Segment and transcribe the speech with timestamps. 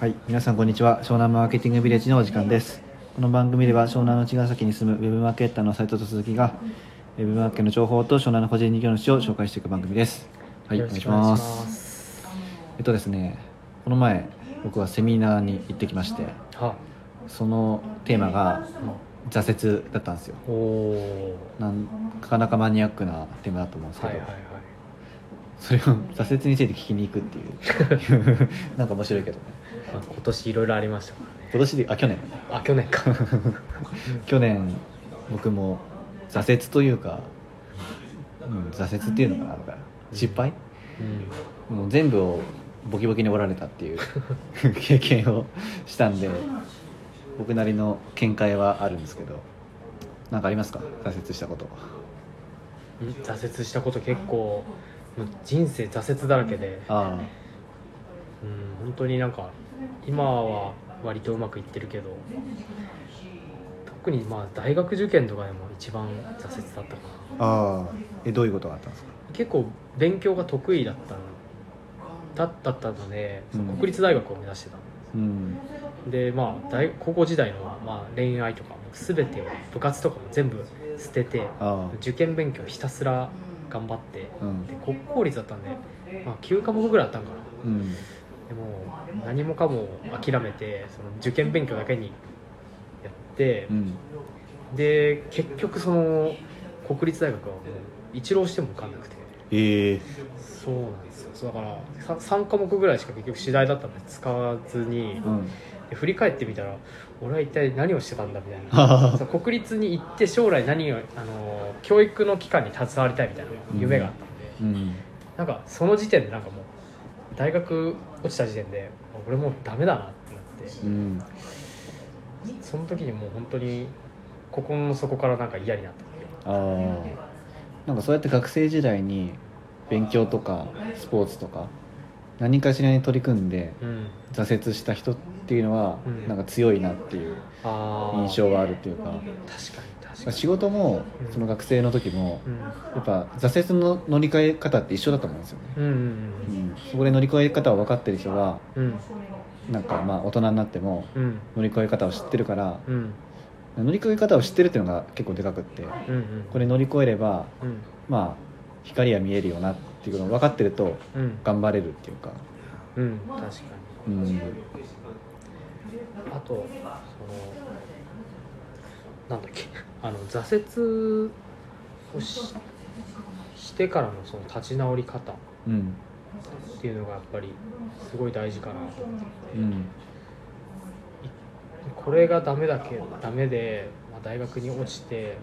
[0.00, 1.02] はい、皆さんこんにちは。
[1.02, 2.82] 湘南マーケティングビレッジのお時間です。
[3.14, 6.54] この番組では湘南の茅ヶ崎に住むウェブマーケッターの斉藤と鈴木が
[7.18, 10.28] ウェブマーケットの情報と湘南の個人事業主を紹介していく番組です。
[10.66, 12.22] はい、お願いします。
[12.22, 12.28] す
[12.78, 13.38] えっとですね、
[13.84, 14.28] この前
[14.64, 16.24] 僕はセミナーに行ってきまして、
[16.56, 16.74] は
[17.28, 18.68] そのテーマが
[19.30, 20.36] 挫折だったんですよ。
[21.58, 21.86] なん
[22.20, 24.52] なかなかマニアックなテーマだと思うんですけど、はいはいはい
[25.62, 25.82] それを
[26.16, 29.44] 挫折について聞きに行くっていう なんか面白いけどね。
[29.92, 31.48] まあ今年いろいろありましたからね。
[31.52, 32.18] 今年であ去年。
[32.50, 33.02] あ去年か。
[34.26, 34.72] 去年
[35.30, 35.78] 僕も
[36.30, 37.20] 挫折というか、
[38.40, 39.76] うん、挫折っていうのかななんか
[40.12, 40.52] 失敗、
[41.70, 41.76] うん。
[41.76, 42.40] もう全部を
[42.90, 43.98] ボキボキに折られたっていう
[44.80, 45.46] 経験を
[45.86, 46.28] したんで
[47.38, 49.40] 僕なりの見解はあるんですけど
[50.30, 50.80] 何かありますか？
[51.04, 51.68] 挫折したこと。
[53.24, 54.64] 挫折したこと結構
[55.44, 56.80] 人生挫折だらけで。
[56.88, 57.18] あ。
[58.42, 59.50] うん本当になんか
[60.02, 62.10] 今は割とうまくいってるけど
[63.84, 66.08] 特にまあ大学受験とかでも一番
[66.38, 67.14] 挫折だったかな。
[67.38, 69.12] あああえどういうことがあったんですか？
[69.32, 69.66] 結構
[69.96, 71.20] 勉強が得意だったの
[72.34, 73.66] だだったので、うん。
[73.78, 74.76] 国立大学を目指してた
[75.14, 75.58] うん。
[76.06, 83.32] でまあ大高校時代の、まあ、恋愛とかも全てを部活とかも全部捨ててあ受験勉強ひたすら
[83.70, 84.66] 頑張ってあうん。
[84.66, 85.78] で国公立だったんで、
[86.24, 87.36] まあ、9科目ぐらいあったんかな。
[87.64, 87.96] うん
[88.48, 88.84] でも
[89.24, 93.94] 何もかも諦めてその受験勉強だけにやってう、ん。
[94.76, 96.34] で結局その
[96.86, 97.62] 国立大学はもう
[98.12, 99.16] 一浪しても受かんなくて。
[99.52, 100.00] ええ。
[100.64, 101.30] そうなんですよ。
[101.34, 101.78] そうだから
[102.16, 105.48] さ3科目ぐらいしか結局次第だったんで使わずにうん。
[105.90, 106.76] で振り返ってみたら
[107.20, 109.12] 俺は一体何をしてたんだみたいな。
[109.18, 114.94] そう国立に行って将来何をあの教育の機関に携わりたいみたいな夢があったんで、うん。
[115.36, 116.61] なんかその時点でなんかもう
[117.36, 118.90] 大学落ちた時点で
[119.26, 120.86] 俺もうダメだなってなって。
[120.86, 121.22] うん。
[122.60, 123.86] その時にもう本当に
[124.50, 125.92] 心の底からなんか嫌になっ
[126.44, 126.58] たああ
[127.86, 129.32] なんかそうやって学生時代に
[129.88, 131.68] 勉強とかスポーツとか
[132.38, 134.06] 何かしらに取り組んでうん。
[134.32, 136.28] 挫折した人っていうのはうん。
[136.28, 139.04] なんか強いなっていう印象はあるっていうか。
[139.04, 142.54] 確かに確かに仕事もうんその学生の時もうん。
[142.94, 148.84] やっぱ挫折の乗り換え方って一緒だと思うんですよね、うんうんうん、そこで乗り越え方を分かってる人はうん。
[148.84, 148.94] うん
[149.70, 151.38] なんかまあ大人になってもうん。
[151.56, 153.10] 乗り越え方を知ってるからうん。
[153.78, 156.46] 乗り越え方を知ってるっていうのが結構でかくってうんうん。
[156.52, 157.76] これ乗り越えればうん。
[158.08, 158.52] まあ
[158.82, 161.38] 光は見えるよなっていうのを分かってるとうん。
[161.44, 162.30] 頑張れるっていうか、
[162.96, 163.62] うん確か
[164.08, 164.14] に。
[164.14, 164.40] うん、
[166.30, 166.66] あとその
[169.28, 169.64] なんだっけ？
[170.02, 171.30] あの挫折
[172.16, 172.54] をし
[173.56, 175.32] してからのその立ち直り方
[175.66, 175.94] うん。
[176.78, 177.52] っていうのがやっぱり
[178.10, 179.26] すごい大事かなと思って。
[179.56, 179.84] うん。
[181.94, 185.36] これがダメだけダメで、まあ、大学に落ちて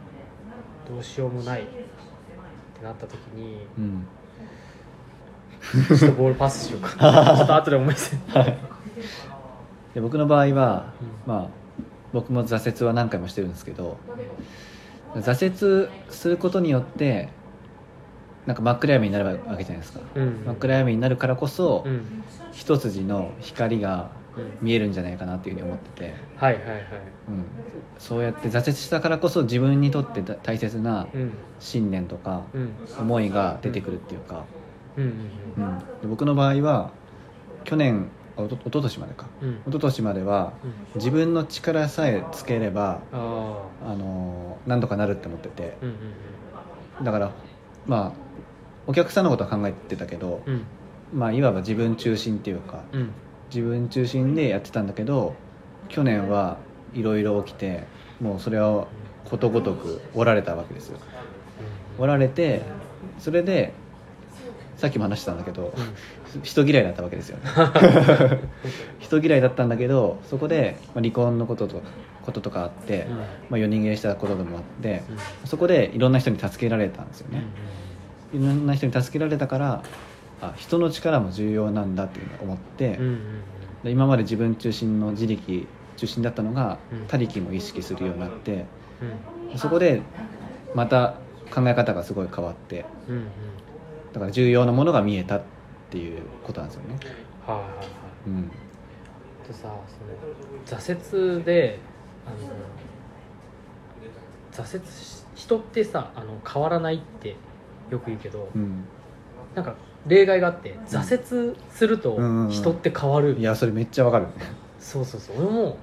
[0.90, 4.06] どうしようもないってなった時にうん。
[5.88, 6.90] ちょっとボールパスしようか
[7.38, 8.18] ちょっと後で思い出せ
[9.94, 10.94] で僕の場合は、
[11.26, 11.59] まあ
[12.14, 13.98] 僕も挫折は何回もしてるんですけど
[15.16, 17.30] 挫折することによって
[18.46, 20.00] なんか真っ暗闇になるわけじゃないですか。
[20.16, 20.44] うん。
[20.46, 22.24] 真っ暗闇になるからこそ、うん。
[22.52, 26.82] 一筋の光がうん見えるんじゃないかなっていうふうに思ってて、はいはいはい。
[27.28, 27.46] うん、
[28.00, 31.34] そうやって挫折したからこそ自分にとってだ大切なうん。
[31.60, 32.72] 信念とかうん。
[33.00, 34.46] 思いが出てくるっていうか、
[34.98, 35.04] うん
[35.58, 35.64] うん。
[35.64, 36.92] うん、で僕の場合は
[37.66, 39.28] 去年あおと一昨年までか。
[39.42, 39.50] うん。
[39.50, 40.72] 一昨年まではうん。
[40.96, 45.78] 自分の力さえつければああのーなんとかなるって思ってて。
[45.82, 45.96] あうん
[47.00, 47.04] うん。
[47.06, 47.32] だから
[47.86, 48.12] まあ
[48.88, 50.64] お客さんのことは考えてたけど、うん。
[51.14, 53.12] まあいわば自分中心っていうかうん。
[53.54, 55.36] 自分中心でやってたんだけど
[55.88, 56.58] 去年は
[56.94, 57.84] いろいろ起きて
[58.22, 58.88] もうそれは
[59.26, 61.00] ことごとく折られたわけですよ。
[61.98, 62.62] 折られて
[63.18, 63.74] それで
[64.80, 65.74] さっきも話したんだけど
[66.42, 67.44] 人嫌いだったわけですよね。
[69.00, 71.82] 人嫌いだったんだけどそこでまあ離婚のことと
[72.22, 73.18] こととかあって、うん。
[73.18, 75.04] まあ、夜逃げしたことでもあって
[75.44, 77.44] そこでいろんな人に助けられたんですよね、
[78.34, 79.84] いろんな人に助けられたから
[80.42, 83.20] あ人の力も重要なんだって思って、うんうん。
[83.84, 85.68] で今まで自分中心の自力
[85.98, 87.08] 中心だったのがうん。
[87.08, 88.66] 他力も意識するようになって
[89.52, 89.58] うん。
[89.58, 90.02] そこで
[90.74, 91.16] また
[91.54, 93.24] 考え方がすごい変わってうんうん
[94.14, 95.42] だから重要なものが見えたっ
[95.90, 97.00] ていうことなんですよね。
[97.46, 97.86] はいはいはい。
[98.28, 98.52] うん。
[99.48, 99.76] とさ
[100.68, 101.80] その挫折で
[102.26, 102.38] あの
[104.66, 107.36] 挫折し人ってさあの変わらないって
[107.90, 108.84] よく言うけど、うん。
[109.56, 109.76] なんか
[110.08, 114.26] 例外があって挫折するとうんうん人って変わる、いやそれめっちゃわかる。
[114.28, 114.32] ね
[114.80, 115.38] そうそうそう。
[115.44, 115.78] 俺も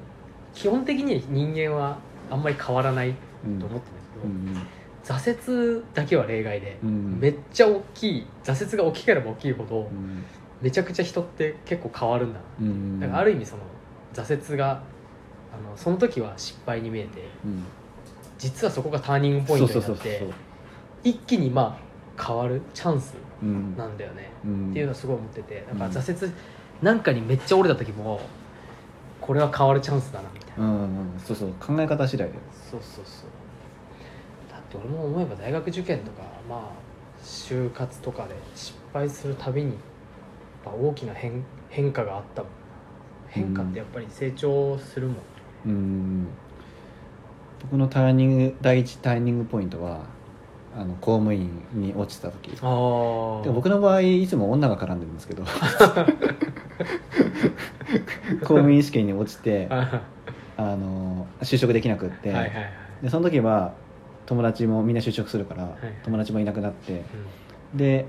[0.55, 1.99] 基本的に人間は
[2.31, 3.15] あんまり変わらない
[3.45, 3.87] うんと思って
[4.25, 4.76] うるんだんけど、
[5.07, 7.21] 挫折だけは例外で、うん。
[7.21, 10.25] めっちゃ大きい挫折が大きければ大きいほど、うん。
[10.61, 12.45] めちゃくちゃ人って結構変わるんだな。
[12.61, 13.01] うん。
[13.01, 13.63] だからある意味その
[14.15, 14.83] 挫折が
[15.53, 17.63] あのその時は失敗に見えてうん。
[18.37, 20.29] 実はそこがターニングポイントになって
[21.05, 21.79] 一気にま
[22.19, 23.77] あ変わるチャンスうん。
[23.77, 24.71] なんだよね、うん。
[24.71, 26.33] っていうのはすごい思っててなんか挫折
[26.83, 28.21] なんかにめっちゃ折れた時も
[29.21, 31.53] これは変わるチャンスだなみたいな、うんうんそうそう。
[31.61, 32.41] 考え方次第だよ。
[32.71, 33.25] そうそうそう。
[33.27, 33.46] だ
[34.67, 36.87] って俺も思えば大学受験とかまあ
[37.23, 39.79] 就活とかで失敗するたびに
[40.65, 42.45] 大きな変変化があった
[43.29, 45.17] 変化ってやっぱり成長するもん、
[45.67, 46.27] うん。
[47.63, 50.05] 僕のターニング第一ターニングポイントは
[50.77, 52.51] あの公務員に落ちた時。
[52.51, 55.45] でも僕の場合いつも女が絡んでるんですけど。
[58.41, 60.03] 公務員試験に落ちては。
[60.59, 62.53] あの就職できなくって、いはいはい。
[63.03, 63.75] でその時は
[64.27, 65.69] 友達もみんな就職するから、い
[66.05, 67.05] 友達もいなくなって
[67.75, 68.07] で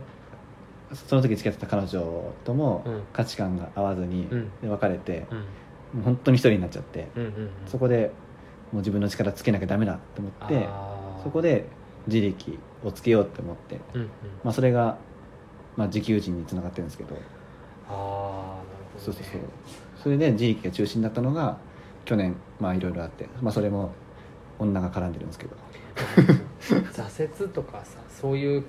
[0.94, 3.04] その時付き合ってた彼女ともうん。
[3.14, 4.28] 価値観が合わずに、
[4.62, 5.38] 別れて、うん。
[5.38, 5.44] も
[6.00, 7.08] う本当に一人になっちゃって、
[7.66, 8.12] そこで
[8.72, 10.68] もう自分の力つけなきゃダメだと思って
[11.24, 11.66] そこで
[12.08, 13.80] 自力をつけようって思って、
[14.44, 14.98] まあ、それが、
[15.76, 17.16] まあ、自給人につながってるんですけど。
[17.90, 18.00] ああなる
[18.96, 19.42] ほど、ね、そうそうそう。
[20.04, 21.58] それで自力が中心だったのが
[22.06, 23.92] 去年まあいろいろあって、まあ、それも
[24.60, 25.56] 女が絡んでるんですけど。
[26.94, 28.64] 挫折とかさそういう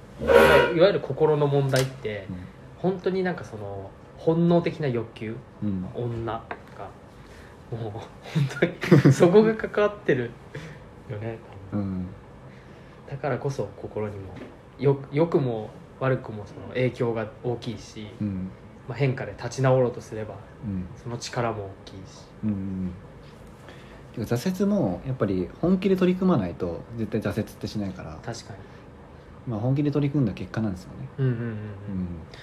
[0.75, 2.27] いわゆる心の問題って
[2.77, 6.43] 本当になんかその本能的な欲求うん、女が
[7.71, 8.03] もう本
[8.61, 8.67] 当
[9.07, 10.31] に そこが関わってる
[11.09, 11.39] よね
[11.73, 12.07] うん。
[13.09, 14.35] だからこそ心にも
[14.79, 15.71] よ良くも
[16.01, 18.51] 悪くもその影響が大きいし、うん。
[18.89, 20.35] まあ、変化で立ち直ろうとすれば
[20.65, 20.87] うん。
[20.97, 22.25] その力も大きいし。
[22.45, 22.93] うん
[24.25, 28.59] 挫折もやっぱり本気で取り組まないと絶対挫折ってしないから、確かに。
[29.47, 31.09] まあ、本気で取り組んだ結果なんですよね。
[31.19, 31.55] うんうんうんうん、うん。
[31.55, 31.57] っ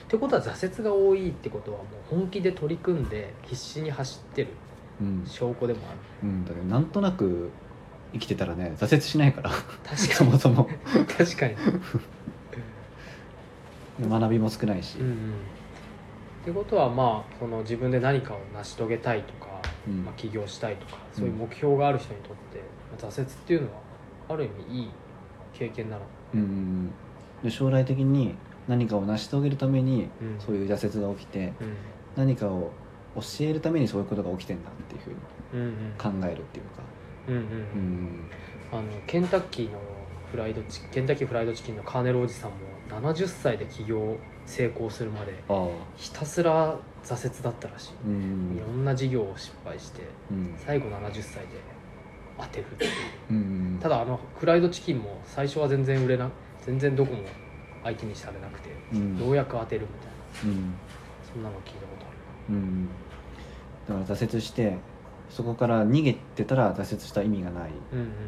[0.07, 4.47] てことは挫折が多いってことはもう本気で取り組んで必死に走ってる
[5.01, 5.91] うん、証拠でもあ
[6.23, 6.29] る。
[6.29, 7.51] うん、だからなんとなく
[8.13, 9.49] 生きてたらね挫折しないから。
[9.49, 10.69] 確か そにもそも。
[11.17, 11.55] 確かに。
[14.09, 15.13] 学びも少ないし、うんうん。
[15.13, 15.17] っ
[16.45, 19.44] てことはまあその自分で何かを成し遂げたいとか、うん
[19.91, 22.59] まあ、起業したいとかそういう目標がある人にとって、
[22.91, 23.81] まあ挫折っていうのは
[24.29, 24.89] ある意味いい
[25.53, 26.01] 経験なの
[26.33, 26.89] うん
[27.43, 28.33] で将来的に
[28.67, 30.39] 何かを成し遂げるためにうん。
[30.39, 31.77] そういう挫折が起きてうん。
[32.15, 32.71] 何かを
[33.15, 35.15] 教えるためにそういうことが起きてんだっていうふうに
[35.97, 36.83] 考えるっていうか。
[37.27, 37.81] うんうんううん
[38.21, 38.29] ん。
[38.71, 39.79] あのケンタッキーの
[40.31, 42.57] フライドチケンタッキーフライドチキンのカーネルおじさんも
[42.89, 45.33] 70歳で起業成功するまで
[45.97, 48.55] ひたすら挫折だったらしい、うん。
[48.57, 50.01] いろんな事業を失敗して
[50.31, 50.55] うん。
[50.57, 51.47] 最後70歳で
[52.39, 52.91] 当てるっていう。
[53.31, 56.29] うんただあのフライドチキンも最初は全然売れな
[56.65, 57.23] 全然どこも
[57.83, 59.17] 相手にされなくてうん。
[59.19, 60.57] ようやく当てるみたいな。
[60.57, 60.73] うん。
[61.33, 62.09] そんなの聞いたことあ
[62.49, 62.89] るうん。
[63.87, 64.77] だから挫折して
[65.29, 67.71] そこから逃げてたら挫折した意味がない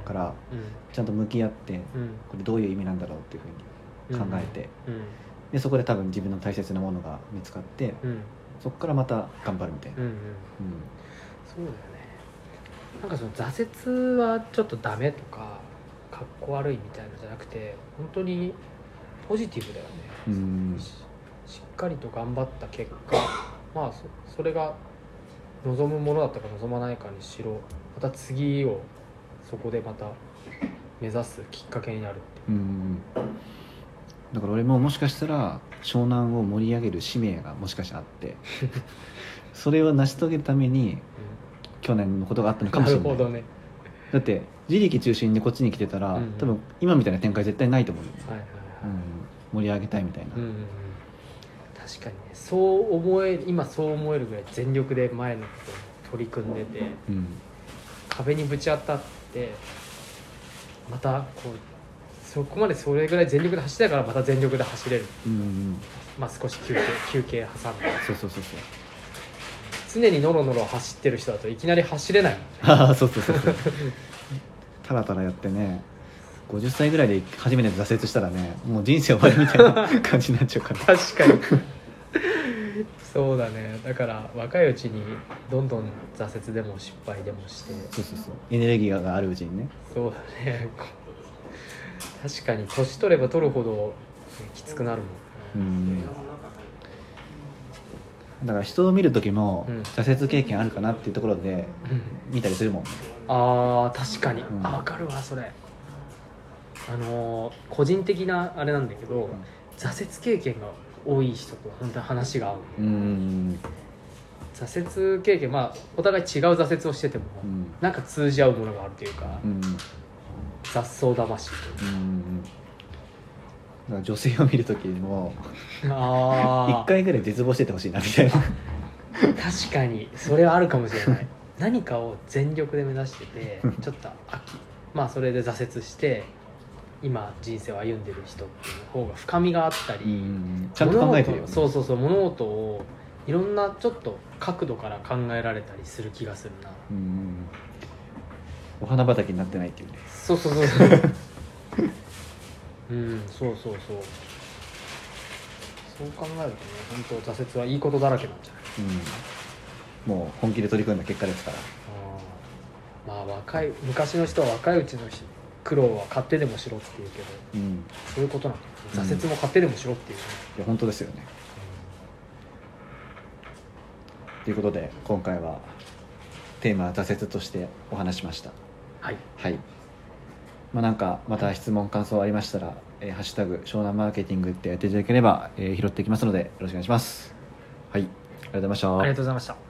[0.06, 1.80] からうちゃんと向き合って
[2.30, 3.44] これどういう意味なんだろうっていう
[4.10, 5.02] ふうに考えてうん。
[5.52, 7.94] でそこで多分自分の大切なものが見つかって
[8.60, 10.04] そこからまた頑張るみたいな。
[10.04, 10.16] うん。
[11.46, 11.78] そうだよね。
[13.02, 15.60] なんかその挫折はちょっとダメとか
[16.12, 18.54] かっこ悪いみたいなのじゃなくて本当に
[19.30, 19.92] ポジティブだよね、
[20.28, 20.76] うん。
[20.80, 21.04] し
[21.46, 23.16] しっかりと頑張った結果
[23.74, 24.04] まあそ
[24.36, 24.74] それが
[25.66, 27.60] 望むものだったか望まないかにしろ
[27.96, 28.82] また次を
[29.50, 30.12] そこでまた
[31.02, 32.52] 目指すきっかけになるってう。
[32.52, 33.00] ん。
[34.34, 38.36] だから俺ももしかしたら湘南を盛り上げる使命がもしかしてあって
[39.54, 40.98] それを成し遂げるために
[41.82, 43.10] 去年のことがあったのかもなしれない。
[43.10, 43.44] るほどね。
[44.12, 46.32] だって自力中心でこっちに来てたら、うんうん。
[46.38, 48.50] 多分今みたいな展開絶対ないと思うよ、はいはいはい、
[49.54, 50.56] うん、盛り上げたいみたいな、うんうんうん
[51.88, 52.22] 確かにね。
[52.34, 55.78] そう思え今そう思えるぐらい全力で前のことに
[56.12, 57.28] 取り組んでてうん。
[58.10, 59.02] 壁にぶち当たっ
[59.34, 59.52] て
[60.92, 65.06] またこうそこまでそれぐらい全力で走ってたからまた全力で走れる。
[65.26, 65.78] うんうん
[66.20, 67.86] まあ少し休憩休憩挟んで。
[68.06, 68.60] そうそうそうそう。
[69.94, 72.46] 常にノロノロ走ってる人だといきなり走れないもんね。
[72.64, 73.56] あ あそうそうそうそう。
[74.84, 75.82] タラタラやってね
[76.50, 79.58] 50歳ぐらいで初めて挫折したらねもう人生終わりみたい
[79.98, 80.80] な感じになっちゃうから。
[80.98, 81.62] 確かに
[83.14, 83.80] そうだね。
[83.84, 85.02] だから若いうちに
[85.50, 85.84] どんどん
[86.18, 87.74] 挫折でも失敗でもして。
[87.92, 88.36] そうそうそう。
[88.52, 89.68] エネルギーがあるうちにね。
[89.94, 90.68] そうだね。
[92.24, 93.94] 確かに年取れば取るほど
[94.54, 95.02] きつくなる
[95.56, 95.66] もん。
[95.66, 96.02] うん。
[98.46, 99.82] だから人を見る時もうん。
[99.82, 101.68] 挫折経験あるかなっていうところで
[102.30, 102.36] うん。
[102.36, 102.84] 見たりするもん。
[102.84, 102.90] ね
[103.28, 104.66] あー確かに、うん。
[104.66, 105.52] あ分かるわそれ。
[106.90, 109.30] あのー個人的なあれなんだけど、
[109.78, 110.68] 挫折経験が
[111.08, 112.58] 多い人と本当に話が合う。
[112.80, 113.60] うん。
[114.54, 117.68] 挫折経験まあお互い違う挫折をしてても、うん。
[117.80, 119.62] なんか通じ合うものがあるというか、うん。
[120.64, 125.34] 雑草魂といううんだから女性を見る時も
[125.82, 128.32] かあ一回ぐらい絶望しててほしいなみたいな。
[128.32, 131.28] 確かにそれはあるかもしれない。
[131.58, 134.58] 何かを全力で目指しててちょっと飽き。
[134.94, 136.24] まあそれで挫折して
[137.04, 142.84] 今人生を歩んでる人っていう方が深みがあったり、うんちゃんと考えてるよ、ね、そうそうそう物事を
[143.28, 146.70] いろんなちょっと角度から考えられたりする気がするな。
[146.92, 147.46] うん
[148.80, 149.98] お花畑になってないっていうね。
[150.08, 150.90] そうそうそうそう。
[152.92, 153.98] うんそうそうそう。
[155.98, 156.56] そう考えるとね
[157.10, 158.64] 本当挫折はいいことだらけなんじゃない？
[160.08, 160.16] うん。
[160.16, 161.58] もう本気で取り組んだ結果ですから。
[163.08, 165.08] まあ若い昔の人は若いうちの
[165.68, 167.84] 苦労は買ってでもしろって言うけどうん。
[168.16, 168.64] そういうことなんだ
[168.96, 169.10] うん。
[169.10, 170.18] 挫折も買ってでもしろっていう。
[170.18, 170.24] ね、
[170.56, 171.24] いや本当ですよね。
[174.46, 175.60] ということで今回は
[176.62, 178.52] テーマは挫折としてお話しました。
[179.02, 179.18] はい。
[179.36, 179.60] はい。
[180.72, 187.36] まあなんかまた質問感想ありましたら「えーハッシュタグ湘南マーケティング」ってやっていただければ、えー拾っていきますのでよろしくお願いします。
[187.92, 188.04] はい。
[188.04, 189.00] ありがとうございました。
[189.00, 189.67] ありがとうございました